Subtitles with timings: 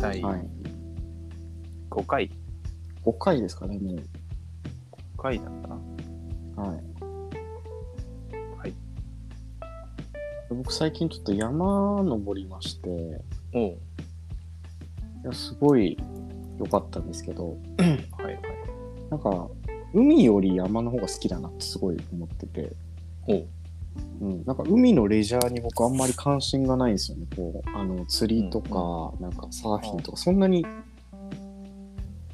[0.00, 0.46] 第はい。
[1.90, 2.30] 5回、
[3.04, 3.96] 5回ですかね、もう。
[3.96, 4.00] 5
[5.18, 5.74] 回だったな。
[6.56, 6.76] はい。
[8.56, 8.74] はい。
[10.48, 12.92] 僕最近ちょっと山登りまして、い
[13.54, 13.78] おう
[15.24, 15.98] や、すごい
[16.58, 17.84] 良かったんですけど、は
[18.22, 18.40] いはい。
[19.10, 19.50] なんか、
[19.92, 22.72] 海より山の方が好きだなってすごい思ってて、
[23.28, 23.46] おう
[24.20, 27.26] うん、なんか海のレジャーに僕あんまり関心がないんですよね。
[27.34, 30.66] こう、あの、釣りとか、なんかサーフィンとか、そんなに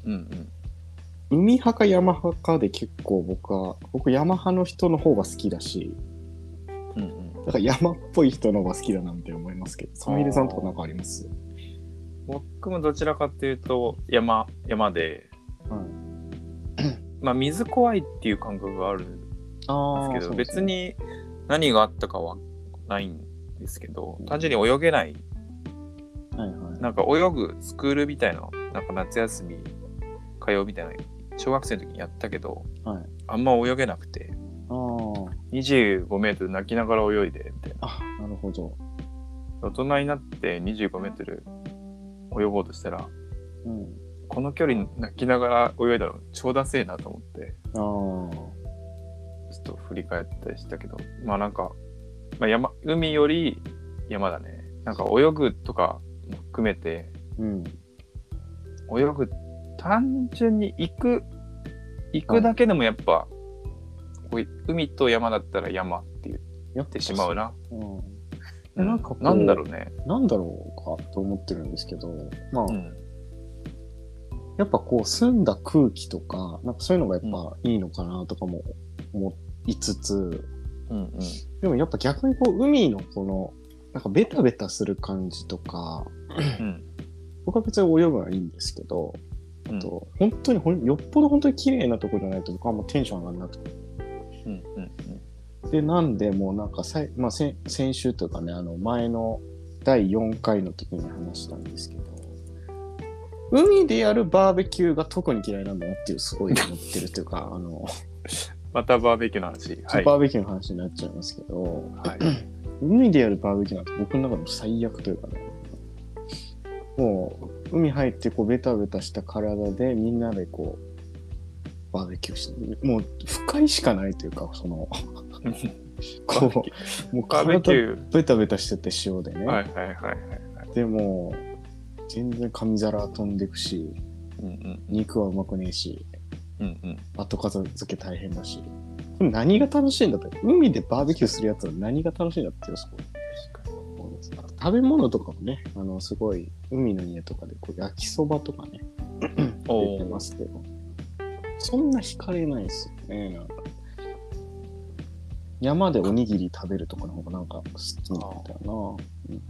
[0.03, 0.49] うんうん。
[1.29, 5.93] 海派か山派かで結構僕は、僕山派の人の方が好きだし、
[6.95, 7.45] うんうん。
[7.45, 11.29] だから山っぽい人の方が好きだなって思いますけど、サミレさんとかなんかあります？
[12.25, 15.29] 僕もどちらかっていうと、山、山で、
[15.69, 15.81] はい。
[17.21, 20.61] まあ、水怖いっていう感覚があるんですけど、別。
[20.61, 20.95] に
[21.47, 22.37] 何があったかは
[22.87, 23.21] ないん
[23.59, 25.15] ですけど、単純に泳げない、
[26.35, 26.81] はいはい。
[26.81, 29.57] なんか泳ぐスクールみたいな、なんか夏休み
[30.45, 30.91] 通うみたいな、
[31.37, 33.05] 小学生の時にやったけど、はい。
[33.27, 34.31] あんま泳げなくて、
[34.69, 34.73] あ
[35.51, 37.77] 25メートル泣きながら泳いで、みたいな。
[37.81, 38.75] あ、あ、なるほど。
[39.61, 41.43] 大人になって25メートル
[42.39, 43.07] 泳ごうとしたら、
[43.65, 43.87] うん。
[44.27, 47.79] この距離泣きながら泳いだの超ダセえなと思って、あ
[49.67, 51.71] と振り返ったりしたけど、まあなんか、
[52.39, 53.61] まあ、山、海より
[54.09, 54.63] 山だね。
[54.83, 57.63] なんか泳ぐとかも含めて、あ、うん。
[58.97, 59.29] 泳ぐ、
[59.77, 61.23] 単純に行く、
[62.13, 63.27] 行くだけでもやっぱ、
[64.31, 66.39] こう海と山だったら山って言っ
[66.77, 67.35] やってしまう。
[67.35, 67.51] な。
[67.71, 67.99] うん。
[68.79, 69.91] えなんかなんだろうね。
[70.05, 72.13] なんだろうかと思ってるんですけど、
[72.51, 72.93] まあ、うん。
[74.59, 78.61] やっぱこう澄んだ空気とか、なんかそういうのがやっぱいいのかなとかも
[79.13, 79.29] 思
[79.67, 80.15] いつつ、
[80.89, 81.19] うんうん。
[81.61, 83.53] でもやっぱ逆にこう海のこの、
[83.93, 86.05] なんかベタベタする感じとか、
[86.59, 86.83] うん。
[87.45, 89.27] 僕は別に泳ぐのはいいんですけど、うん
[89.67, 93.71] あと本当にほんよっぽど本当に綺麗なとこじゃないと僕はあんまテンション上がらなくて。
[94.45, 94.91] うんうん
[95.71, 99.41] で、なんでもうなんかさい、まあ、先先週というかね、あの前の
[99.83, 102.03] 第4回の時に話したんですけど、
[103.51, 107.85] 海でやるバーベキューが特に嫌いなんだなっていうすごい思ってるというか、あの、
[108.77, 109.83] またバーベキューの話。
[109.87, 110.03] はい。
[110.03, 112.19] バーベキューの話になっちゃいますけど、はい。
[112.79, 115.51] 海でやるバーベキューなんて僕の中でも最悪というかね、
[116.95, 117.39] も
[117.71, 124.87] う海入ってこうベタベタした体でみんなでこう、バーベキューして、もう不快しかないというか、その、
[126.27, 126.63] こ
[127.11, 129.39] う、もうバーベキ体ュベタベタしてて塩でね。
[129.39, 129.45] ー。
[129.45, 130.75] はいはいはいはい。
[130.75, 131.33] でも、
[132.09, 133.91] 全然紙皿飛んでくし、
[134.39, 136.05] うんうん肉はうまくねえし、
[136.59, 136.97] うんうん。
[137.15, 138.61] 後片付け大変だし。
[139.17, 143.01] これ何が楽しいんだって、海でバーベキューするやつは何が楽しいんだっていう、すごい。
[144.59, 148.79] 食べ物とかもね、あの、すごい、海の家とかでこう焼きそばとかね、
[149.19, 150.63] 出てますけど、
[151.59, 153.55] そんな惹かれないですよね、なんか。
[155.59, 157.63] 山でおにぎり食べるとかの方がなんか好
[158.03, 158.97] きなんだよ
[159.29, 159.33] な。
[159.33, 159.41] うん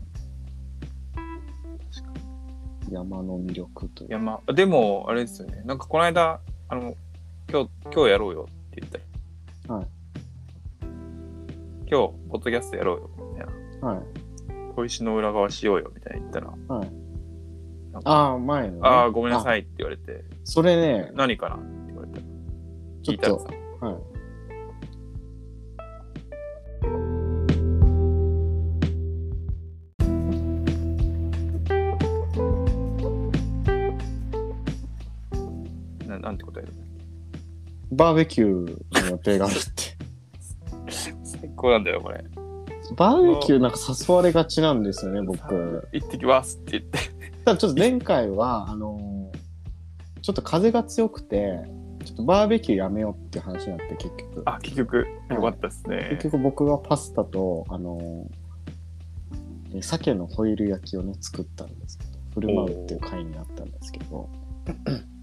[2.89, 4.15] 山の魅力というか。
[4.15, 6.39] 山でもあれですよねなんかこの間
[6.69, 6.95] あの
[7.49, 8.91] 今日今日やろうよって言っ
[9.67, 9.87] たはい。
[11.89, 13.47] 今日ポッドキャストやろうよみたい
[13.81, 14.01] なはい。
[14.75, 16.89] 小石の裏側しようよみたいな言ったらはい。
[18.03, 18.79] ああ、前の、ね。
[18.83, 22.19] ああごめんなあさいって言われてそれね、何かなって言われた
[23.03, 23.45] 聞いたらさ、
[23.81, 24.16] はい。
[37.97, 39.97] バーベキューの予定があるって。
[41.23, 42.23] 最高なんだよこれ
[42.95, 45.87] バーベキューなんか誘われがちなんですよね、僕。
[45.91, 46.99] 行ってきますって言って
[47.43, 49.37] ただちょっと前回は、あのー
[50.23, 51.61] ちょっと風が強くて、
[52.03, 54.43] ちょっとバーベキューやめようって話になって結局。
[54.45, 64.29] あ結局よかったですね結局僕はパスタと、あのーえ鮭のホイル焼きをね、作ったんですけど、振る舞うっていう回になったんですけど、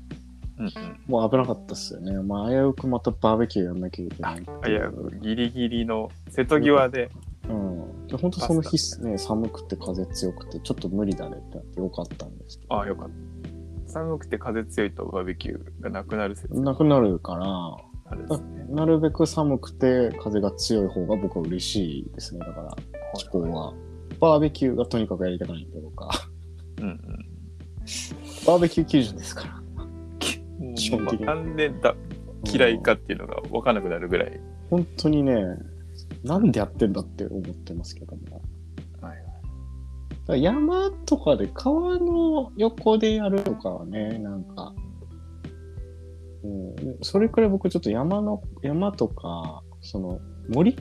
[0.59, 2.12] うんうんもう危なかったっすよね。
[2.23, 4.91] まあ、危うくまたバーベキューやんなきゃいけないってあいや
[5.21, 7.11] ギリギリの瀬戸際で
[7.49, 8.06] うん。
[8.06, 12.81] で本当その日ね、寒くて風強くて、ちょっと無理だねってなってよかったんですけど。
[12.81, 22.41] あよかった寒くて風強いとバーベキューがなくなる説なくなるから、ねなるべく寒くて風が強い方が僕は嬉しいですね。
[22.41, 22.77] だから、
[23.17, 23.75] 気候は。
[24.21, 26.11] バーベキューがとにかくやりたくないんで、僕は。
[26.81, 26.99] うんうん
[28.47, 29.64] バーベキュー基準ですから。
[30.65, 31.95] も基本的にうなんでだ
[32.53, 34.41] 嫌いかっていうのが分からなくなるぐらい。
[34.71, 35.35] 本当にね、
[36.23, 38.41] なんでやってんだって思ってますけども。
[39.01, 39.25] はい
[40.41, 44.75] 山とかで川の横でやるとかはね、なんか、
[46.43, 50.79] うん、それくらい僕ちょっと山の、山とか、その森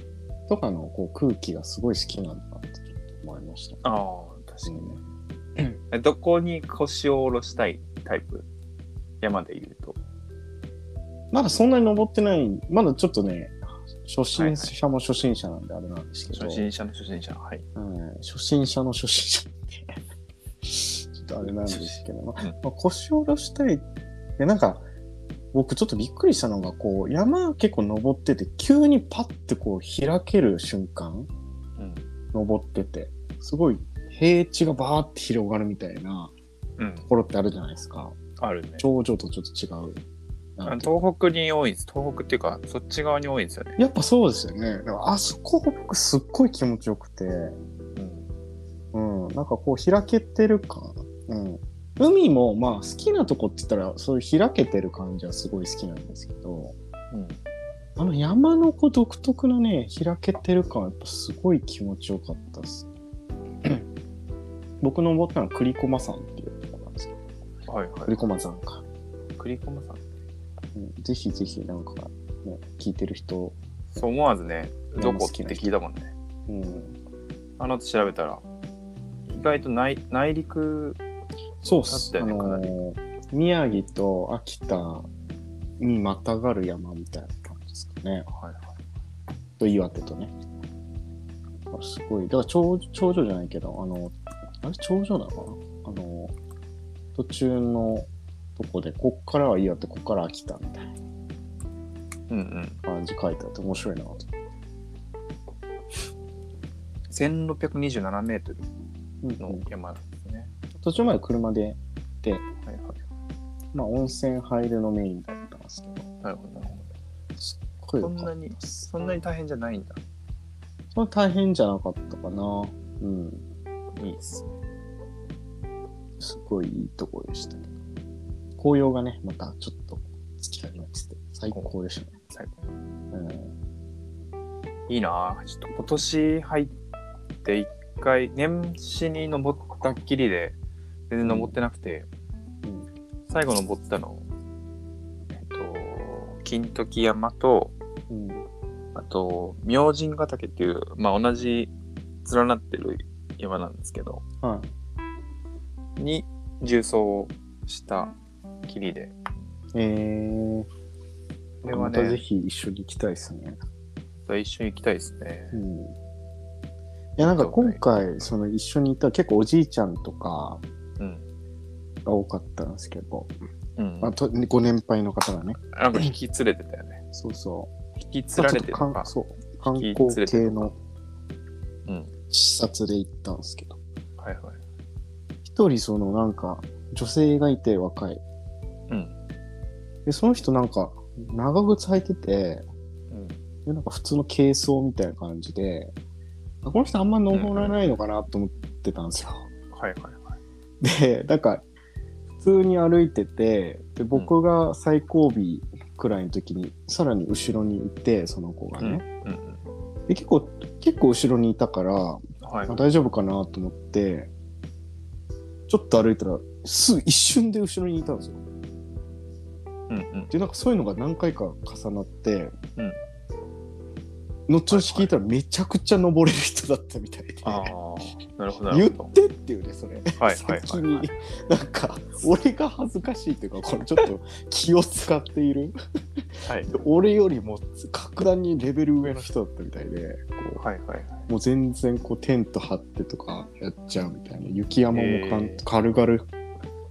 [0.47, 3.89] とかのこう空気がすごい好きなんだなってちょっと思いました。
[3.89, 5.77] ああ、確かにね。
[5.91, 8.45] えどこに腰を下ろしたいタイプ？
[9.23, 9.95] 山で言うと。
[11.31, 13.49] まだそんなに登ってない、まだちょっっとね、
[14.05, 17.33] 初心者も初心者なんであれなんですけど、初心者の初心者。
[17.33, 17.57] はい。
[17.73, 20.01] はい初心者の初心者って、
[20.61, 23.79] ちょっとあれなんですけど、まあうんまあ、腰を下ろしたい。
[24.37, 24.81] で、なんか、
[25.53, 31.25] 僕ちょっとびっくりしたのが、こう、山結構登ってて、急にパッてこう開ける瞬間、
[31.79, 31.95] うん。
[32.33, 33.09] 登ってて、
[33.39, 33.79] すごい
[34.09, 36.31] 平地がバーって広がるみたいな
[36.77, 37.03] うんと。
[37.03, 38.11] ころってあるじゃないですか。
[38.39, 38.69] あるね。
[38.77, 39.93] 頂上とちょっと違う。
[40.79, 41.87] 東北に多いです。
[41.91, 43.75] 東北っていうか、そっち側に多いですよね。
[43.79, 44.77] やっぱそうですよね。
[44.77, 47.25] だからあそこ僕すっごい気持ちよくて、
[48.93, 49.25] うん。
[49.25, 50.93] うん、なんかこう開けてる感。
[51.29, 51.59] うん。
[51.99, 56.73] 海もまあ好きなとこって言ったらそういう開けてる感じはすごい好きなんですけど、
[57.13, 57.27] うん。
[57.95, 62.87] あの山の子独特なね、開けてる感はやっぱすごい気持ちよかったです。
[64.81, 66.32] 僕登ったのは栗駒山って
[67.73, 68.01] はいはい。
[68.01, 68.83] 栗駒山か。
[69.37, 69.97] 栗駒さん。
[70.75, 71.93] うん、ぜひぜひなんか、
[72.45, 73.51] ね、聞いてる人、
[73.91, 76.13] そう思わずね、うんどこって聞いたもんね。
[76.49, 76.63] うん、
[77.59, 78.39] あの後調べたら、
[79.29, 80.95] 意外と内内陸、
[81.61, 82.11] そうっす。
[82.15, 84.77] あだったよねかなりのー宮城と秋田
[85.79, 88.11] にまたがる山みたいな感じですかね。
[88.11, 88.53] はいはい。
[89.57, 90.29] と岩手とね。
[91.65, 92.25] あすごい。
[92.25, 94.11] だから頂頂上じゃないけど、あの、
[94.61, 95.72] あれ頂上なのかな
[97.15, 98.05] 途中の
[98.57, 100.93] とこで、こっからは岩手、こっから秋田みたいな
[102.31, 102.71] うんうん。
[102.81, 104.17] 感じ書いてあって面白いなと。
[107.11, 108.57] 1627メートル
[109.23, 110.49] うんの山なんですね。
[110.81, 111.75] 途中まで車で、はい
[112.31, 112.37] はい。
[113.73, 118.55] まあ温泉入るのメインだったんですけど、なるほどなるほすっごいそんなに。
[118.59, 119.95] そんなに大変じゃないんだ。
[120.93, 122.63] そんな大変じゃなかったかな。
[123.01, 123.33] うん。
[124.03, 124.43] いいっす。
[126.23, 127.67] すごいいいところでしたけど。
[128.57, 129.99] 紅葉がね、またちょっと
[130.41, 132.19] 付き合いまして、最高でしたね。
[132.29, 132.67] 最高。
[132.67, 133.15] う
[134.89, 136.65] ん、いいなぁちょっと今年入っ
[137.43, 137.67] て一
[138.01, 140.53] 回、年始に登ったっきりで、
[141.09, 142.05] 全然登ってなくて、
[142.65, 142.83] うん
[143.29, 144.21] 最後登ったの、
[145.29, 145.57] えっと、
[146.43, 147.71] 金時山と、
[148.11, 148.29] うん。
[148.93, 151.67] あと、明神ヶ岳っていう、まあ同じ
[152.31, 152.95] 連なってる
[153.39, 154.82] 山なんですけど、はい。
[155.97, 156.25] に
[156.61, 156.95] 重走
[157.65, 158.13] した
[158.67, 159.11] きりで、
[159.75, 160.63] えー、
[161.61, 163.57] これはね、またぜひ一緒に行きたいですね。
[164.39, 165.57] 一緒に行きたいですねう。
[165.57, 165.79] ん。
[165.81, 165.85] い
[167.17, 170.59] や、なんか今回、その一緒に行った結構おじいちゃんとか
[170.99, 171.17] うん。
[172.03, 173.27] が多かったんですけど、
[173.77, 173.99] うん。
[174.01, 175.53] まあ、とご年配の方がね。
[175.71, 177.03] なんか引き連れてたよね。
[177.11, 177.67] そうそ
[178.13, 178.37] 引きう。
[178.37, 179.05] 連られてるちょっとのか。
[179.05, 179.57] そう。
[179.59, 180.73] 観光系の
[181.87, 182.05] うん。
[182.29, 183.77] 視察で行ったんですけど、
[184.17, 184.52] はいはい。
[185.53, 186.59] 一人そのなんか
[186.93, 188.19] 女性がいて若い。
[188.89, 189.27] うん。
[190.05, 190.91] で、その人なんか
[191.31, 192.61] 長靴履いてて、
[193.11, 193.27] うん。
[193.27, 195.91] でなんか普通の軽装みたいな感じで、
[196.63, 199.29] あこの人あんま登らないのかなと思ってたんですよ。
[199.71, 200.35] はいはいは
[200.97, 200.99] い。
[200.99, 201.61] で、なんか
[202.39, 205.33] 普通に歩いてて、で僕が最後尾
[205.97, 208.85] くらいの時に、さらに後ろにいて、その子がうん。
[208.87, 209.23] うんね。
[209.25, 210.07] うん。
[210.07, 210.49] で結構、
[210.81, 212.19] 結構後ろにいたから、は
[212.65, 212.75] いあ。
[212.75, 214.29] 大丈夫かなと思って、
[215.73, 218.35] ちょっと歩いたら、すぐ一瞬で後ろにいたんですよ。
[219.89, 220.27] うんうん。
[220.27, 222.93] で、なんかそういうのが何回か重なって、うん
[224.49, 227.35] 後々聞いたらめちゃくちゃ登れる人だったみたいで。
[228.37, 229.95] なるほどな言ってっていうね、それ。
[229.95, 231.09] はいはい先に、
[231.49, 234.19] なんか、俺が恥ずかしいというか、これちょっと
[234.49, 235.71] 気を使っている。
[235.71, 236.53] ど。
[236.53, 236.65] はい。
[236.85, 237.59] 俺よりも
[237.91, 240.17] 格段にレベル上の人だったみたいで、
[240.57, 244.49] こはいはいもう全然こうテント張ってとかやっちゃうみたいな。
[244.49, 246.23] 雪山もかん、へー軽々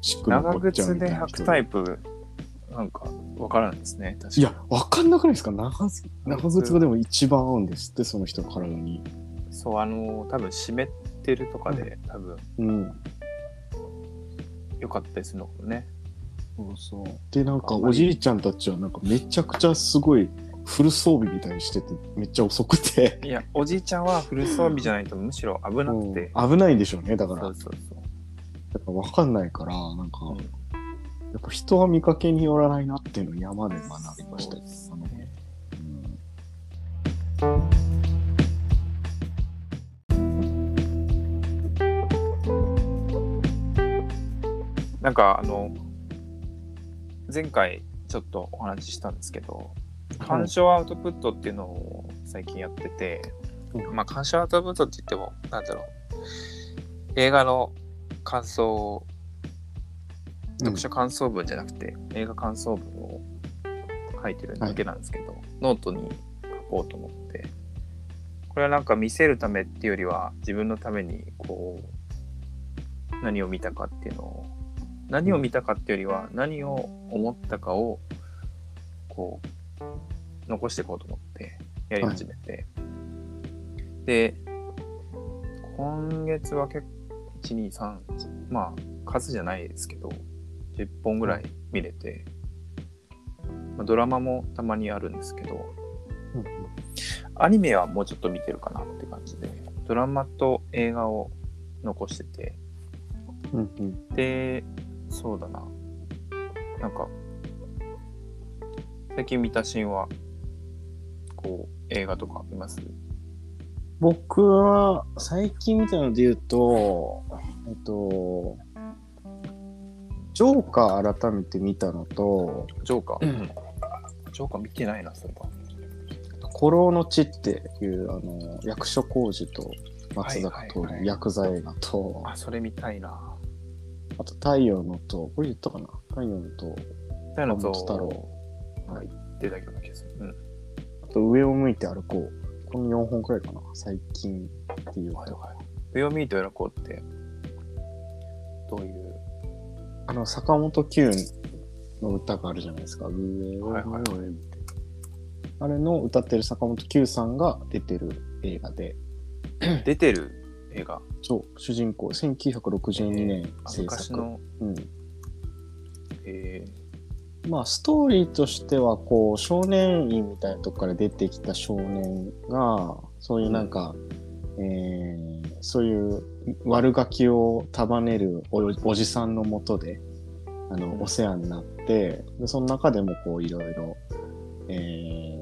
[0.00, 1.98] しく長登っちゃう靴でみたいな人履くタイプ、
[2.70, 3.04] なんか、
[3.42, 4.16] わからんですね。
[4.36, 5.50] いや、わかんなくないですか？
[5.50, 8.82] 長靴長靴がでも一番合うんですって、その人の体に。
[8.82, 9.02] に。
[9.50, 10.86] そう、あの、多分湿っ
[11.22, 12.92] てるとかで、多分、うん。
[14.78, 15.86] 良かったりするのかもね。
[16.56, 17.04] そうそう。
[17.30, 20.28] で、なんかおじいちゃんたちはなんかめちゃくちゃすごい
[20.64, 23.18] フル装備みたいにしてて、めっちゃ遅くて。
[23.26, 26.30] いや、おじいちゃんはフル装備じゃないとむしろ危なくて。
[26.34, 27.42] うん危ないんでしょうね、だから。
[27.42, 27.98] そうそうそう。
[28.74, 30.38] やっぱ分かんないから、なんか、うん
[31.32, 34.62] やっぱ人は見かけによらないなっていうのを山で学びましたね。
[37.40, 37.70] うん。
[45.00, 45.74] なんかあの
[47.32, 49.70] 前回ちょっとお話ししたんですけど
[50.18, 53.22] 鑑賞アウトプットっていうのを最近やってて、
[53.72, 53.96] うん。
[53.96, 55.84] まあ鑑賞アウトプットって言ってもなんだろう。
[57.16, 57.72] 映画の
[58.22, 59.06] 感想を
[60.64, 63.20] 読書感想文じゃなくて、映画感想文を
[64.22, 66.08] 書いてるだけなんですけど、ノートに
[66.42, 67.46] 書こうと思って。
[68.48, 74.46] これはなんか見せるためっていうよりは自分のためにこう何を見たかっていうのを
[75.08, 76.74] 何を見たかっていうよりは何を
[77.10, 77.98] 思ったかを
[79.08, 79.40] こ
[79.80, 82.66] う残していこうと思ってやり始めて、
[84.04, 84.34] で
[85.78, 86.86] 今月は結構
[87.42, 87.98] 123
[88.50, 88.74] ま
[89.06, 90.10] あ数じゃないですけど
[90.76, 92.24] 10本ぐらい見れて、
[93.76, 95.54] まあ、ドラマもたまにあるんですけど
[96.34, 96.44] うん
[97.34, 99.48] アニメはもうちょっと見てるかなって感じで
[99.86, 101.30] ドラマと映画を
[101.82, 102.58] 残してて
[103.52, 104.64] うんうんで
[105.08, 105.62] そうだな。
[106.80, 107.06] なんか
[109.14, 110.08] 最近見たシーンは
[111.36, 112.80] こう映画とか見ます？
[114.00, 117.22] 僕は最近見たので言うと、
[117.68, 118.56] えっと、
[120.32, 123.46] ジョーカー改めて見たのと、ジョーカー、うん。
[124.32, 125.46] ジョーカー見てないなそれは
[126.58, 129.70] 古老の地っていうあの役所広司と
[130.14, 131.00] 松坂桃李はいはいはい。
[131.00, 133.08] のヤクザ映画と、あそれ見たいな。
[134.18, 135.86] あと太陽の塔、これ言ったかな？
[136.10, 136.74] 太陽の塔、そ
[137.38, 138.08] ういうのと太郎。
[138.86, 139.08] はい。
[139.40, 140.04] 出たような気がす。
[140.04, 140.28] る、うん。
[140.30, 142.32] あと上を向いて歩こう。
[142.70, 144.48] この4本くらいかな、最近
[144.90, 145.18] っていうと。
[145.18, 145.66] はいはい。
[145.94, 147.02] 上を見てこうって。
[148.70, 149.11] どういう
[150.06, 151.10] あの、坂本九
[152.00, 153.06] の歌があるじゃないですか。
[153.06, 153.76] 上を。
[155.60, 158.10] あれの歌ってる坂本九さんが出てる
[158.42, 158.96] 映画で、
[159.84, 160.32] 出てる
[160.74, 163.84] 映画そう、主人公、1962年あ制作。
[163.84, 164.74] 昔のうん。
[166.24, 166.64] え
[167.48, 173.94] まあ、ストーリーとしては、こう、少年院みたいなとこから出てきた少年が、そういうなんか、
[174.58, 175.31] えー
[175.62, 176.22] そういう
[176.66, 180.00] 悪ガキを束ねるおおじさんのもとで、
[180.70, 181.02] あの、うん。
[181.02, 183.96] お世話になって、でその中でもこう、いろいろ、
[184.68, 185.32] えー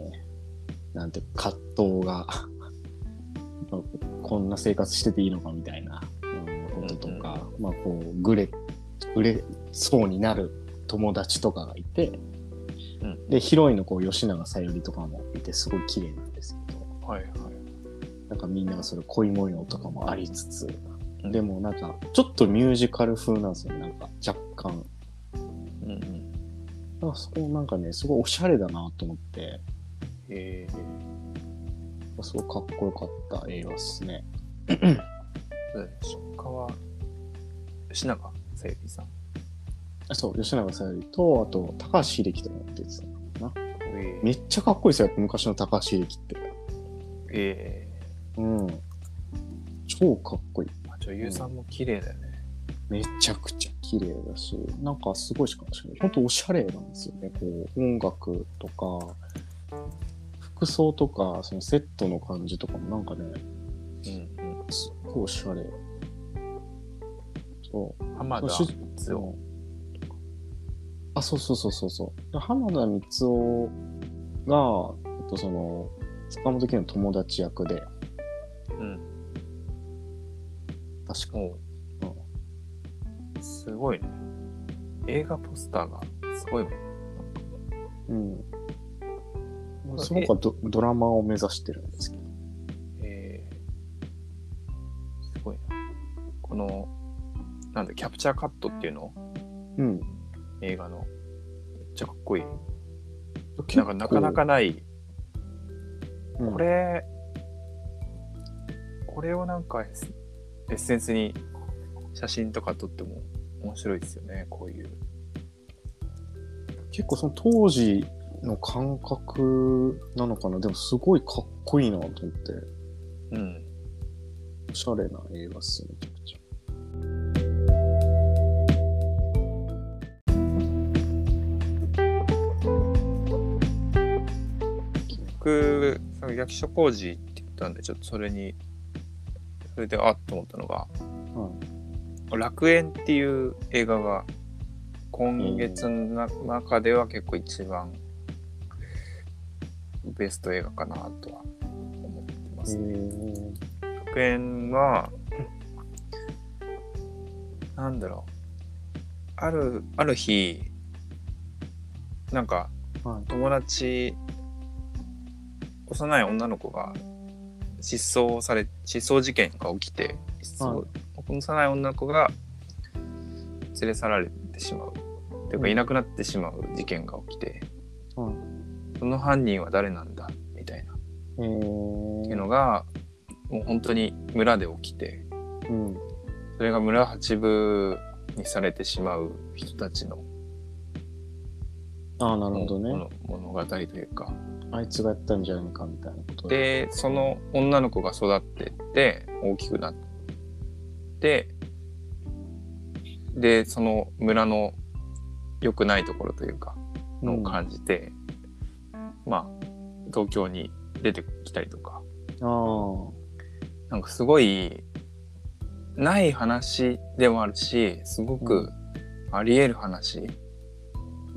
[0.95, 2.27] なんていうか、葛藤が、
[4.23, 8.49] こんな生活してていいのかみたいな、うんこととか、まあ、こう、ぐれ、
[9.15, 10.51] ぐれそうになる
[10.87, 12.19] 友達とかがいて、
[13.03, 13.29] うん。
[13.29, 17.50] で、ヒロインのこう吉永小百合とかもいて、すごい綺麗なんですけど、ー、はいはい
[18.41, 20.67] かみんながそれ恋模様とかもありつつ、
[21.23, 24.85] うんでもなんか、ちょっとミュージカル風なんですよね、なんか若干。
[25.83, 26.01] うんうん
[26.99, 29.61] なんかそこなんかね、すごいおしゃれだなと思って、
[30.31, 33.09] えー、すごいかっこよかっ
[33.43, 34.25] た映画ですね。
[34.67, 35.01] そうだね
[36.03, 36.69] 出荷は
[37.93, 38.17] 吉永
[38.57, 39.07] 小百合さん？
[40.09, 43.03] あそう、吉永小百合と、あと、高橋秀樹とも出てた
[43.43, 43.63] のかな。
[43.95, 46.37] えーめっちゃかっこいいですよ、昔の高橋秀樹って。
[47.33, 47.89] え
[48.41, 48.67] うん。
[49.87, 50.69] 超かっこいい。
[50.69, 52.45] ー、まあ女優さんも綺麗だよね、
[52.89, 55.99] めちゃくちゃ綺麗だし、なんかすごいしかもしれない。
[56.01, 57.31] 本当おしゃれなんですよね。
[57.39, 59.15] こう、音楽とか、
[60.39, 64.11] 服装とか、そのセットの感じとかもなんかね、う
[64.43, 65.65] んうん、すっごいおしゃれ。
[67.71, 68.05] そう。
[68.17, 69.51] 浜田そう主光雄
[71.15, 72.39] あ、そうそうそうそうそう。
[72.39, 73.71] 浜田光夫
[74.47, 75.89] が、えっと、その、
[76.29, 77.90] 坂本九の友達役で、うん
[81.07, 81.39] 確か。
[81.39, 81.57] も
[83.39, 83.43] う。
[83.43, 84.09] すごいね。
[85.07, 86.01] 映画ポスターが
[86.37, 86.73] すごいもん。
[88.09, 88.33] うん。
[88.35, 92.23] えその子はドドラマを目指してるんですけど。
[93.03, 95.63] えー、すごいな。
[96.43, 96.89] この
[97.73, 99.13] なんだキャプチャーカットっていうの？
[99.79, 100.01] うん。
[100.63, 100.99] 映画の。
[100.99, 101.07] めっ
[101.95, 102.45] ちゃかっこいい。
[103.77, 104.83] なんかなかなかない。
[106.39, 106.53] うん。
[106.53, 107.05] これ、
[109.21, 109.91] これをなんかエ
[110.71, 111.35] ッセンスに
[112.15, 113.21] 写真とか撮っても
[113.63, 114.89] 面白いですよね、こういう。
[116.91, 118.03] 結構その当時
[118.43, 120.59] の感覚なのかな？
[120.59, 122.53] でもすごいかっこいいなと思って
[123.33, 123.63] うん。
[124.71, 126.39] おしゃれな映画っすねめちゃくちゃ
[135.39, 138.55] 僕、その役所工事って言ったんで、ちょっとそれに、
[139.75, 140.87] それであっと思ったのが、
[142.37, 144.25] 楽園っていう映画が、
[145.11, 147.93] 今月の中では結構一番
[150.05, 151.43] ベスト映画かなとは
[152.03, 152.95] 思ってますね。
[153.83, 155.11] え楽園は、
[157.77, 158.31] なんだろう。
[159.37, 160.63] あるある日
[162.31, 162.69] なんか
[163.03, 163.29] はい。
[163.29, 164.15] 友達
[165.87, 166.93] 幼い女の子が
[167.81, 170.87] 失踪され失踪事件が起きて失踪、はい
[171.29, 172.29] 幼い女の子が
[173.81, 175.01] 連れ去られてしまうと
[175.55, 177.61] いうかうんいなくなってしまう事件が起きて、
[178.17, 178.35] はい。
[178.99, 180.29] その犯人は誰なんだ？
[180.57, 180.95] みたいな、
[181.39, 182.21] えー。
[182.23, 182.85] っていうのが
[183.49, 185.25] もう本当に村で起きて
[185.69, 185.97] うん。
[186.57, 187.97] それが村八分
[188.37, 190.19] にされてしまう人たちの
[192.21, 192.91] ああ、なるほどね。
[192.91, 194.33] 物物語というか
[194.73, 196.87] あいつがやったんじゃないかみたいなことで。
[196.87, 199.95] でその女の子が育ってって大きくなっ
[201.21, 201.49] て
[203.35, 204.73] でその村の
[205.61, 206.75] 良くないところというか
[207.23, 208.13] のを感じて、
[209.27, 209.47] まあ
[210.07, 210.71] 東京に
[211.03, 212.01] 出てきたりとか
[212.43, 213.21] ああ。
[213.91, 214.85] なんかすごい
[215.97, 218.71] ない話でもあるしすごく
[219.33, 220.27] あり得る話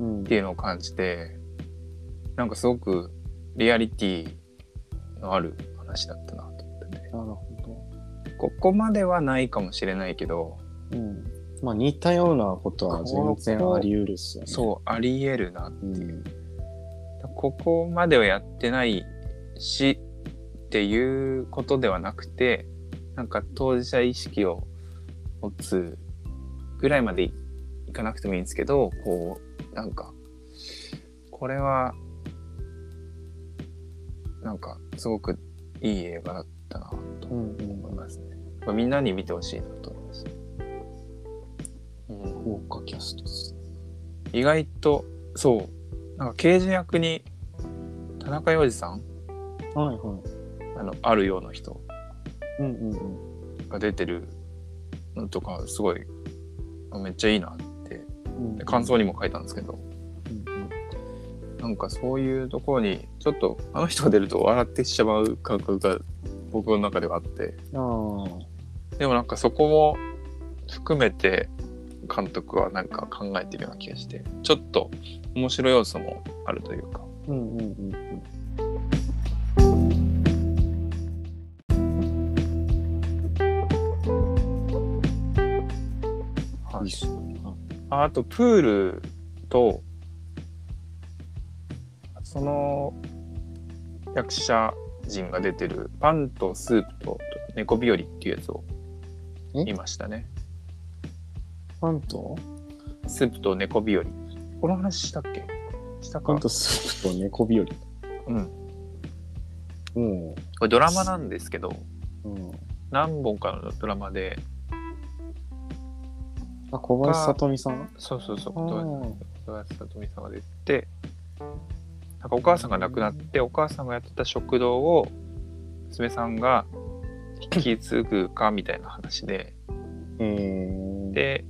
[0.00, 0.24] っうん。
[0.24, 1.36] ていうのを感じて
[2.36, 3.10] なんかすごく
[3.56, 4.34] リアリティ
[5.20, 7.02] のある話だったなと思ってて。
[7.10, 7.44] なるほ
[8.38, 10.58] ここまではないかもしれないけど、
[10.90, 10.98] ど。
[10.98, 11.24] うん。
[11.62, 14.50] まあ似たようなことは全然あり得るっすよね。
[14.50, 15.68] そう、あり得るな。
[15.68, 15.86] う。
[15.86, 16.24] ん。
[17.36, 19.04] ここまではやってない
[19.58, 19.98] し、
[20.66, 22.66] っていうことではなくて、
[23.14, 24.66] なんか当事者意識を
[25.40, 25.96] 持つ
[26.78, 27.32] ぐらいまでい
[27.86, 29.43] いかなくてもいいんですけど、こう、
[29.74, 30.12] なんか、
[31.30, 31.92] これは、
[34.42, 35.38] なんか、すごく
[35.82, 36.90] いい映画だったな
[37.20, 37.28] と。
[37.28, 38.36] 思いますね。
[38.64, 40.24] まあみんなに見てほしいなと思います。
[42.08, 43.60] うん豪華キャストっすね。
[44.32, 45.04] 意外と
[45.34, 45.68] そ
[46.16, 47.22] うなんか刑事役に
[48.20, 49.02] 田中洋次さん？
[49.74, 50.78] はいはい。
[50.78, 51.80] あのあるような人
[52.58, 53.68] うんうんうん。
[53.68, 54.28] が出てる
[55.16, 56.02] のとかすごい
[56.90, 57.56] あめっちゃいいな
[58.56, 59.78] で感想にも書いたんですけど、
[60.28, 60.68] うん。
[61.58, 65.98] なんかそういうところにちょっとあの人が出ると笑ってしまう感覚が
[66.50, 67.54] 僕の中ではあって。
[68.98, 69.96] でもなんかそこも
[70.70, 71.48] 含めて
[72.14, 74.22] 監督はなんか考えてるような気がして。
[74.42, 74.90] ちょっと
[75.34, 77.00] 面白い要素もあるというか。
[77.02, 77.30] あ。
[77.30, 78.22] うんうんうんうん。
[87.94, 89.02] ああとプール
[89.48, 89.80] と
[92.24, 92.92] その
[94.16, 94.74] 役者
[95.06, 97.18] 陣が出てるパンとスープと
[97.54, 98.64] 猫日和っていうやつを
[99.54, 99.64] え？
[99.64, 100.28] 見ましたね。
[101.80, 102.36] パンと？
[103.06, 104.02] スープと猫日和。
[104.60, 105.46] この話したっけ？
[106.00, 106.32] したか？
[106.32, 107.66] パンとスープと猫日和。
[108.26, 108.36] うん。
[109.94, 110.34] うん。
[110.34, 111.72] これドラマなんですけど
[112.24, 112.50] うん。
[112.90, 114.36] 何本かのドラマで
[116.78, 117.88] あ、小林さとみさん？
[117.98, 118.52] そうそうそう。
[118.52, 120.88] あ小ー林さとみさんが出て
[122.20, 125.06] なんかお母さんが亡くなってお母さんがやってた食堂を
[125.88, 126.64] 娘さんが
[127.40, 129.52] 引き継ぐかみたいな話で。
[130.20, 131.44] えー、で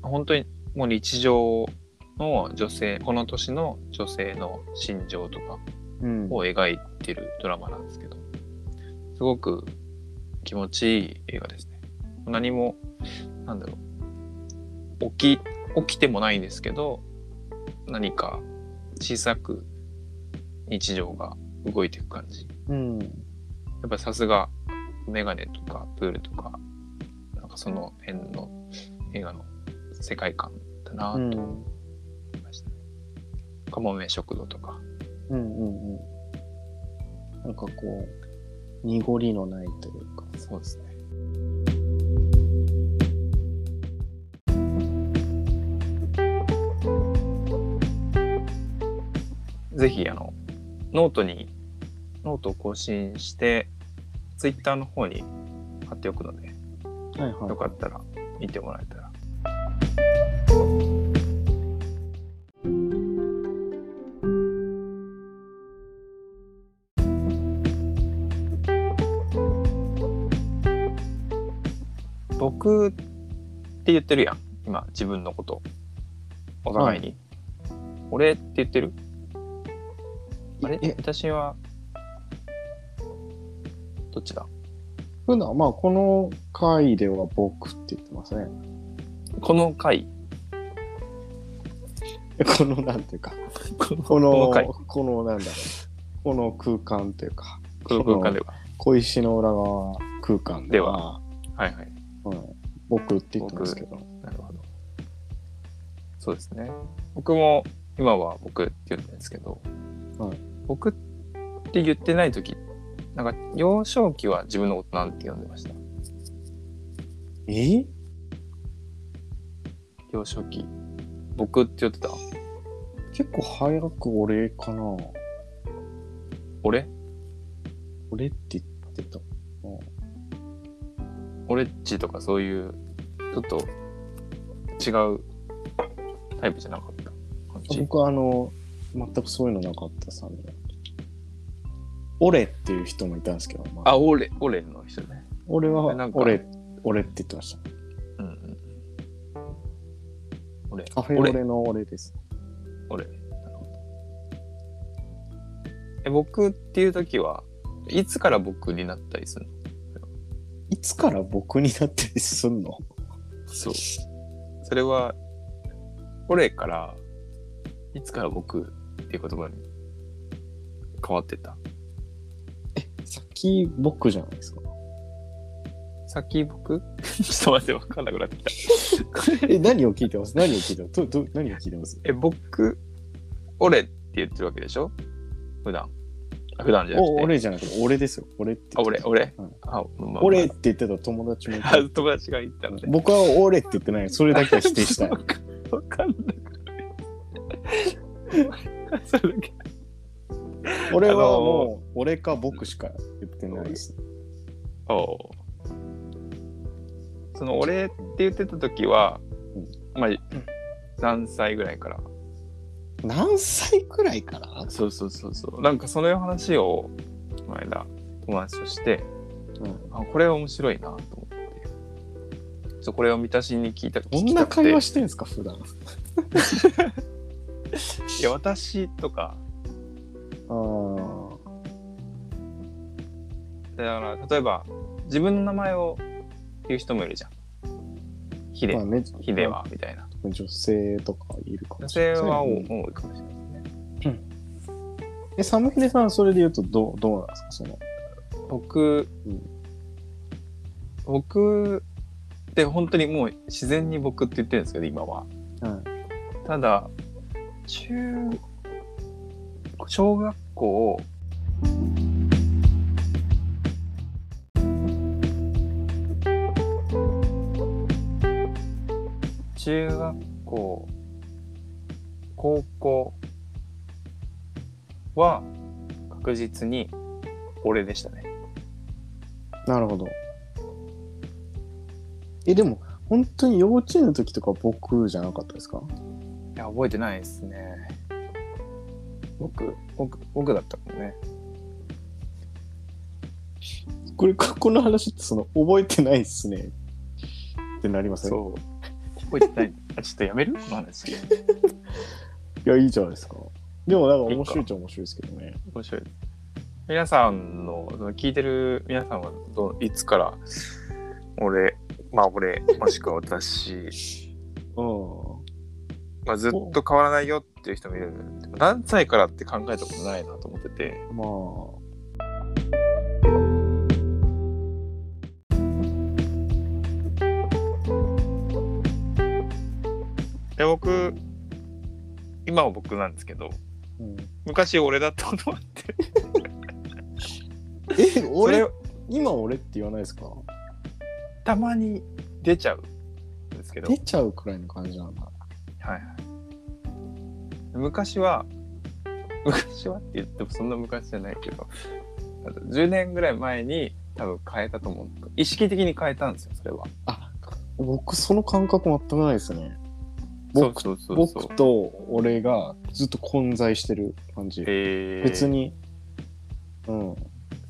[0.00, 1.66] 本当にもう日常
[2.18, 5.58] の女性この年の女性の心情とか
[6.00, 6.28] うん。
[6.30, 8.16] を描いてるドラマなんですけど
[9.16, 9.66] すごく
[10.44, 11.80] 気持ちいい映画ですね。
[12.26, 12.76] 何も
[13.44, 13.93] なんだろう
[15.16, 15.40] 起き
[15.76, 17.00] 起きてもないんですけど
[17.86, 18.40] 何か
[19.00, 19.64] 小さく
[20.68, 21.36] 日常が
[21.66, 22.98] 動いていく感じうん。
[22.98, 23.06] や
[23.86, 24.48] っぱさすが
[25.08, 26.52] メガネとかプールとか
[27.34, 28.48] なんかその辺の
[29.12, 29.44] 映画の
[30.00, 30.52] 世界観
[30.84, 31.32] だなとうん。
[31.34, 31.64] 思
[32.34, 32.76] いましたね。
[33.70, 34.78] かもめ食堂とか。
[35.30, 35.98] うんうんうん。
[37.44, 37.68] なんかこ
[38.82, 40.24] う、濁りのないというか。
[40.38, 40.84] そうですね。
[49.74, 50.32] ぜひあの
[50.92, 51.48] ノートに
[52.22, 53.68] ノートを更新して
[54.38, 55.22] ツイッターの方に
[55.88, 56.54] 貼っておくので
[57.18, 57.48] はいはい。
[57.48, 58.00] よかったら
[58.40, 59.10] 見てもらえたら。
[72.38, 74.38] 僕って言ってるやん。
[74.66, 75.62] 今自分のこと。
[76.64, 77.16] お互いに、
[78.10, 78.92] 俺って言ってる？
[80.64, 80.78] あれ？
[80.82, 81.54] え、私は。
[84.12, 84.46] どっちだ？
[85.26, 88.46] 普段、まあ、この回では僕って言ってますね。
[89.40, 90.06] この回？
[92.58, 93.32] この、なんていうか、
[93.78, 94.52] この
[94.86, 98.54] この、なんだろう、この空間というか、この空間では。
[98.76, 101.20] 小石の裏側空間では、
[101.56, 101.58] は。
[101.58, 101.74] いはい。
[102.24, 102.44] うん。
[102.88, 104.58] 僕って言ってますけど、なるほど。
[106.18, 106.70] そうですね。
[107.14, 107.62] 僕も
[107.98, 109.60] 今は僕って言うんですけど、
[110.18, 110.92] はい僕っ
[111.72, 112.56] て言ってない時
[113.14, 115.70] なんか幼少期は自分のことなんて呼んでました。
[117.46, 117.84] え？
[120.12, 120.66] 幼少期。
[121.36, 122.08] 僕って言ってた？
[123.12, 124.96] 結構早く俺かな。
[126.62, 126.88] 俺？
[128.10, 129.18] 俺って言ってた。
[129.18, 129.78] うん。
[131.48, 132.74] 俺っちとかそういう
[133.34, 133.58] ちょっと
[134.88, 135.20] 違う
[136.40, 137.12] タイプじゃなかった。
[137.78, 138.52] 僕はあの、
[138.94, 140.36] 全くそういうのなかったさ、ね。
[142.26, 146.46] 俺っていう人もいたんですけど、まあ、あ俺俺の人ね俺はなんか俺、
[146.82, 147.58] 俺って言ってました。
[148.18, 148.56] うんうん
[150.70, 152.14] 俺カフェオレの俺です。
[152.88, 153.70] 俺なるほど
[156.06, 157.44] え僕っていう時は
[157.88, 159.52] いつから僕になったりするの？
[160.70, 162.78] いつから僕になったりすんの？
[163.46, 163.74] そう。
[164.66, 165.14] それは、
[166.28, 166.94] 俺から、
[167.92, 168.64] いつから僕っ
[169.06, 169.54] ていう言葉に
[171.06, 171.54] 変わってた？
[173.44, 174.60] さっき僕じゃないですか。
[176.06, 176.80] さっき僕？
[177.02, 179.46] ちょっと待って、わかんなくなってきた。
[179.52, 180.34] え、何を聞いてます？
[180.36, 180.94] 何を聞いてます？
[180.94, 182.00] どど何を聞いてます？
[182.04, 182.78] え、僕、
[183.58, 184.90] 俺って言ってるわけでしょ？
[185.62, 185.90] 普段。
[186.56, 187.12] あ普段じゃなくて。
[187.12, 188.26] お俺じゃなくて、俺ですよ。
[188.38, 189.34] 俺ってあ、言って俺、俺？
[189.36, 192.86] うんあ、まあまあまあ俺って言ってた友達もいたあ 友達が言ったので。
[192.86, 194.08] 僕は俺って言ってない。
[194.08, 195.18] それだけは否定したいわ。
[195.18, 195.36] か
[195.70, 196.40] わかんなくなる。
[199.04, 199.52] それだけ。
[200.92, 203.94] 俺はもう、俺か僕しか言ってないです。
[204.88, 205.18] おう
[207.36, 209.20] その俺って言ってた時は、
[209.94, 210.10] まあ
[211.00, 212.00] 何歳ぐらいから？
[213.02, 214.64] 何歳くらいから？
[214.70, 216.90] そうそうそうそうなんかその話を
[217.46, 217.84] この間
[218.26, 219.02] 友達として
[219.60, 219.72] うん。
[219.92, 221.34] あこれ面白いなと思って
[222.80, 225.56] そうこれを満たしに聞いたどんな会話してんすか、普段。
[228.20, 229.36] いや私とか。
[233.76, 234.64] だから例えば
[235.06, 235.96] 自分の名前を
[236.68, 237.30] 言う人もいるじゃん。
[238.52, 240.08] ヒデ、まあね、ヒデはみたいな。
[240.24, 242.16] 女性とかいるか女もしれない。
[242.16, 244.84] 性は多うんいかもしれないですね。
[245.36, 247.50] え、サムヒデさん、それで言うとどう、どうなんですか？
[247.50, 247.78] その、
[248.48, 249.42] 僕、うん。
[251.04, 251.82] 僕
[252.50, 255.26] って本当にもう自然に僕って言ってるんですけど今は。
[255.60, 256.46] はい。
[256.46, 256.88] ただ
[257.66, 258.30] 中
[259.86, 261.00] 小学校。
[269.56, 270.88] 中学校。
[272.36, 273.14] 高校
[275.14, 275.42] は
[276.10, 276.90] 確実に
[277.64, 278.22] 俺でしたね。
[279.66, 280.06] なるほど。
[282.46, 285.80] え、でも、本当に幼稚園の時とか僕じゃなかったですか？
[286.56, 287.56] いや覚えてないですね
[289.44, 291.14] 僕僕僕だったもんね
[294.16, 296.70] これ、この話ってその、覚えてないっすね。
[297.78, 298.30] ってなりません？
[298.30, 300.54] そう覚えてない あちょっとやめる？
[300.54, 301.14] この話 い
[302.64, 303.36] や、いいじゃないですか。
[303.86, 305.54] でも、なんか面白いっちゃ面白いですけどね。
[305.74, 306.02] 面白い
[306.88, 310.34] 皆さんのその聞いてる皆さんはどういつから
[311.40, 311.76] 俺
[312.12, 313.74] まあ俺もしくは私、
[314.76, 315.23] うん。
[316.24, 321.00] まあ、ずっと変わらないよっていう人もいるでも何歳からって考えたことないなと思ってて。
[321.12, 321.36] まあ、
[330.56, 331.14] で僕
[332.46, 333.50] 今は僕なんですけど
[334.00, 335.94] うん、昔俺だったこともあって。
[338.18, 338.66] え、俺、
[339.08, 340.32] 今俺って言わないですか？
[341.44, 342.02] たまに
[342.42, 342.82] 出ちゃうん
[343.56, 343.86] ですけど。
[343.86, 345.30] 出ちゃうくらいの感じなんだ。
[345.84, 346.00] はいはい。
[347.74, 348.46] 昔は、
[349.44, 351.66] 昔はって言ってもそんな昔じゃないけど、
[352.46, 355.08] あと10年ぐらい前に多分変えたと思う。
[355.36, 356.84] 意識的に変えたんですよ、それは。
[357.76, 359.76] 僕、その感覚全くないですね。
[360.54, 361.42] 僕そうそうそう。
[361.44, 364.62] 僕と俺がずっと混在してる感じ。
[364.62, 365.48] えー別。
[365.48, 365.74] に、
[366.86, 367.16] うん。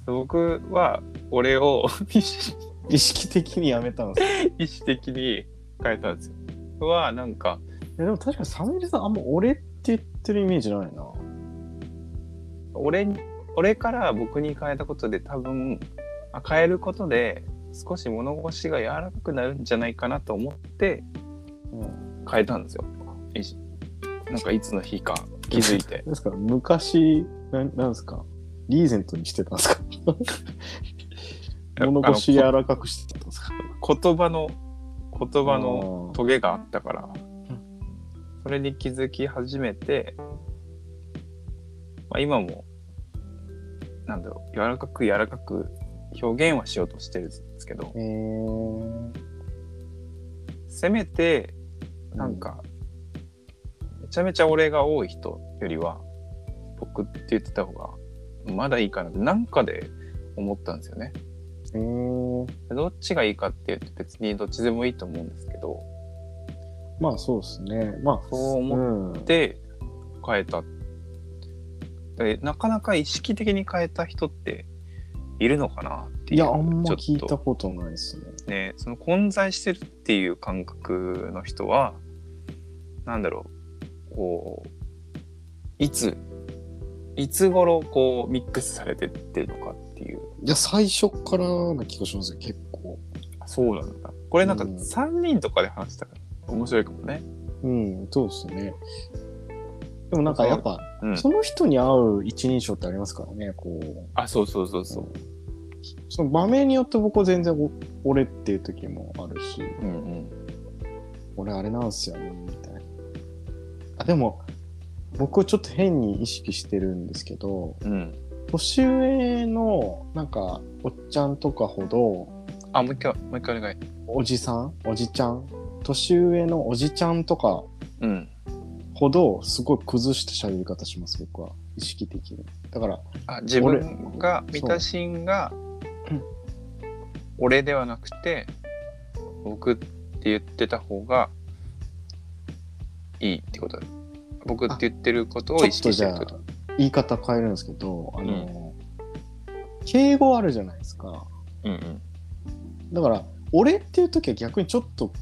[0.07, 1.87] 僕は俺を
[2.89, 4.53] 意識的にやめたんですよ。
[4.59, 5.47] 意識的に
[5.83, 6.35] 変えたんですよ。
[6.87, 11.07] は、なんか、いやでも確かにサムエルさんあんま俺って言ってるイメージないな。
[12.75, 13.19] 俺に、
[13.57, 15.79] 俺から僕に変えたことで多分、
[16.33, 21.05] あ変えることで少し物腰が柔らかくなるんじゃないかなと思って、
[21.73, 22.25] うん。
[22.31, 22.85] 変えたんですよ。
[24.31, 25.15] なんかいつの日か
[25.49, 26.03] 気づいて。
[26.09, 28.25] ですか昔、ななんですか？
[28.69, 29.83] リーゼントにしてたんですか？
[31.87, 33.53] 物腰柔らかくしてたんですか？
[34.03, 34.49] 言葉の
[35.19, 37.09] 言葉のトゲがあったから、
[38.45, 40.25] それに気づき始めて、ま
[42.19, 42.65] あ、今も
[44.07, 45.67] なんだろう柔らかく柔らかく
[46.23, 49.11] 表現はしようとしてるんですけどえー、
[50.69, 51.55] せめて
[52.15, 52.63] なんか、
[54.03, 56.01] めちゃめちゃ俺が多い人よりは
[56.79, 57.91] 僕って言ってた方が
[58.53, 59.91] まだいいかなってなんかで
[60.37, 61.13] 思ったんですよね。
[61.75, 65.81] えー、どっちがいいかっていうと別にどっちでもいいと思うんですけど
[67.01, 67.99] まあそうですね。
[68.03, 69.13] まあ、そう思うん。
[69.13, 69.61] って
[70.27, 70.63] 変えた。
[72.17, 74.67] でなかなか意識的に変えた人って
[75.41, 78.25] いるのかなっていういや、あんまちょっ聞いたとことないですね。
[78.47, 81.95] ねその混在してるっていう感覚の人は
[83.05, 83.47] なんだろ
[84.13, 84.69] うこう
[85.79, 86.17] いつ
[87.17, 92.99] いつ頃こうミックスされてってるのかっていういや、最初からな気がしますよ、結構。
[93.47, 97.23] そうなんだこれなんかうん3人とかで話したから面白いかもね。
[97.63, 98.75] うん、そうですね。
[100.11, 101.17] でもなんかやっぱ、うん。
[101.17, 104.09] その人に合う一人称ってありますからね、こう。
[104.15, 105.13] あそうそうそうそう。
[106.09, 107.71] その場面によって僕は全然お
[108.05, 110.31] 俺っていう時もあるし、うんうん。
[111.37, 112.81] 俺あれなんすよね、みたいな。
[113.99, 114.43] あ、でも、
[115.19, 118.15] 僕はちょっと変に意識してるんですけど、うん。
[118.47, 122.29] 年上の、なんか、おっちゃんとかほど、
[122.73, 123.77] あもう一回もう一回お願い。
[124.07, 125.45] おじさんおじちゃん
[125.85, 127.63] 年上のおじちゃんとか
[128.01, 128.29] うん
[128.95, 131.51] ほど、すごい崩した喋り方します、僕は。
[131.77, 132.45] 意識的に。
[132.71, 135.53] だから、あ自分が見たシーンが
[136.11, 136.23] うん
[137.39, 138.47] 俺ではなくて
[139.43, 139.89] 僕って
[140.23, 141.29] 言ってた方が
[143.19, 143.81] いいってこと
[144.47, 148.73] 僕って言ってることを意ちょっとじゃあ識してるってこ、言い方変えるんですけど、あの、
[149.85, 151.09] 敬語あるじゃないですか。
[151.09, 151.27] と
[151.65, 152.01] うんうん
[152.93, 155.13] だから、俺っていう時は逆にちょっと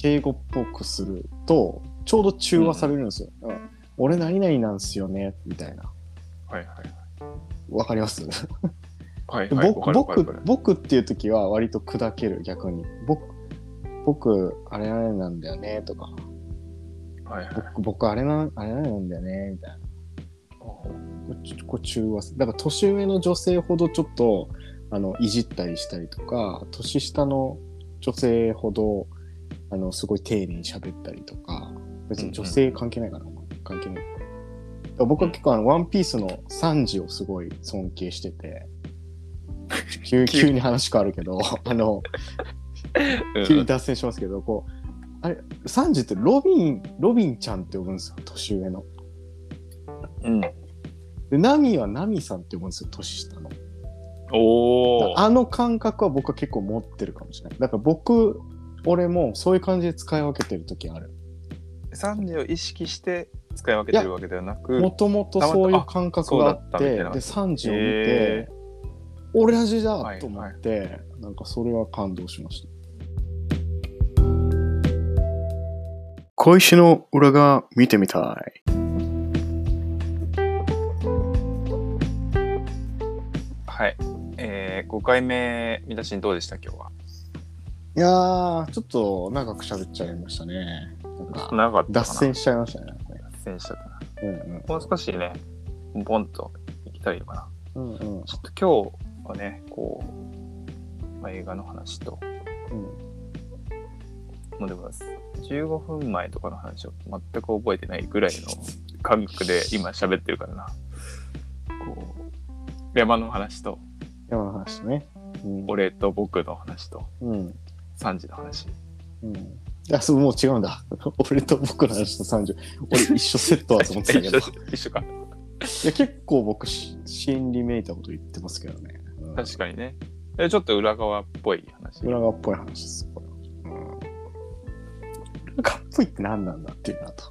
[0.00, 3.28] 敬語っぽくすると、ちょうど中和されるんですよ。
[3.42, 3.70] うん
[4.02, 5.82] 俺何々なんすよね、みたいな。
[6.48, 6.66] はいはい
[7.68, 8.24] わかります？
[9.28, 12.82] はいはいはい僕僕僕っていう時は割と砕ける、逆に。
[13.06, 13.20] 僕、
[14.06, 16.08] 僕、あれあれなんだよね、とか。
[17.24, 19.78] はいはい僕、僕あれな、あれなんだよね、みたいな。
[20.58, 20.90] こ
[21.28, 24.48] うちこう中和すだから年上の女性ほどちょっと
[24.90, 27.58] あのいじったりしたりとか年下の
[28.00, 29.06] 女性ほど
[29.70, 31.72] あのすごい丁寧に喋ったりとか
[32.08, 33.26] 別に女性関係ないかな、
[33.62, 34.04] 関係ない
[34.98, 38.66] 僕は結構あの、ワンピースのサンジをすごい尊敬してて
[40.04, 42.02] 急急急に話変わるけど あの
[43.34, 44.70] うん急に脱線しますけどこう
[45.22, 48.84] あれサンジってロビンロビンちゃんって呼ぶんですよ年上の。
[50.24, 53.48] うんでナミはナミさんって呼ぶんですよ年下の。
[54.32, 57.58] おおあの感覚は僕は結構持ってるかもしれない。
[57.58, 58.40] だから僕、
[58.86, 61.10] 俺もそういう感じで使い分けてる時ある。
[61.92, 68.48] 3時を意識して使い分けてるわけではなくもともとそういう感覚があって、で、たいな3時を見てへ、
[69.34, 72.68] 俺味だはいと思って、なんかそれは感動しました。
[76.36, 78.22] 小石の裏側見てみたい。
[83.66, 83.96] はい
[84.36, 86.56] えー、5回目見出しにどうでした？
[86.56, 86.90] 今日は
[87.96, 90.96] いやー、ちょっと長く喋っちゃいましたね。
[91.02, 92.92] なんか長かったかな脱線しちゃいましたね。
[93.32, 94.64] 脱線しちゃったなうんうん。
[94.68, 95.32] もう少しね
[95.94, 96.52] ボンと
[96.86, 97.98] いきたいのかなうんうん。
[98.24, 98.92] ちょっと今
[99.24, 102.18] 日はねこう、まあ、映画の話と
[102.70, 102.82] うん
[104.60, 104.90] もうでも
[105.48, 108.48] 15分前とかの話を全く覚えてないぐらいの
[109.02, 110.66] 感覚で今喋ってるからな
[111.84, 112.14] こ
[112.94, 113.78] う山の話と
[114.28, 115.08] 山の話ね。
[115.44, 115.64] うん。
[115.66, 117.54] 俺と僕の話とうん。
[118.00, 118.66] 3時の話
[119.22, 119.36] うん。
[119.36, 119.40] い
[119.88, 120.82] や、そう、もう違うんだ。
[121.30, 122.56] 俺と僕の話と30。
[122.90, 124.38] 俺一緒セットだと思ってたけど。
[124.38, 125.04] い一緒か
[125.84, 128.94] や、結構僕し、心理めいたこと言ってますけどね。
[129.20, 129.94] うん確かにね
[130.36, 133.10] でちょっと裏側っぽい話裏側っぽい話です。
[133.14, 133.80] これうん。
[135.54, 137.24] 裏側っぽいって何なんだっていうなと。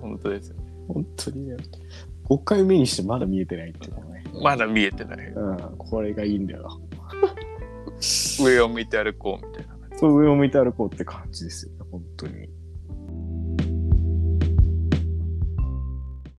[0.00, 1.56] 本当ですよね本当にね。
[2.24, 4.24] 5回目にしてまだ見えてないっていうのね。
[4.42, 5.76] まだ見えてないうん。
[5.76, 6.80] これがいいんだよ。
[8.40, 9.73] 上を向いて歩こうみたいな
[10.12, 12.48] 上を向いて歩こうって感じですよね、本当に。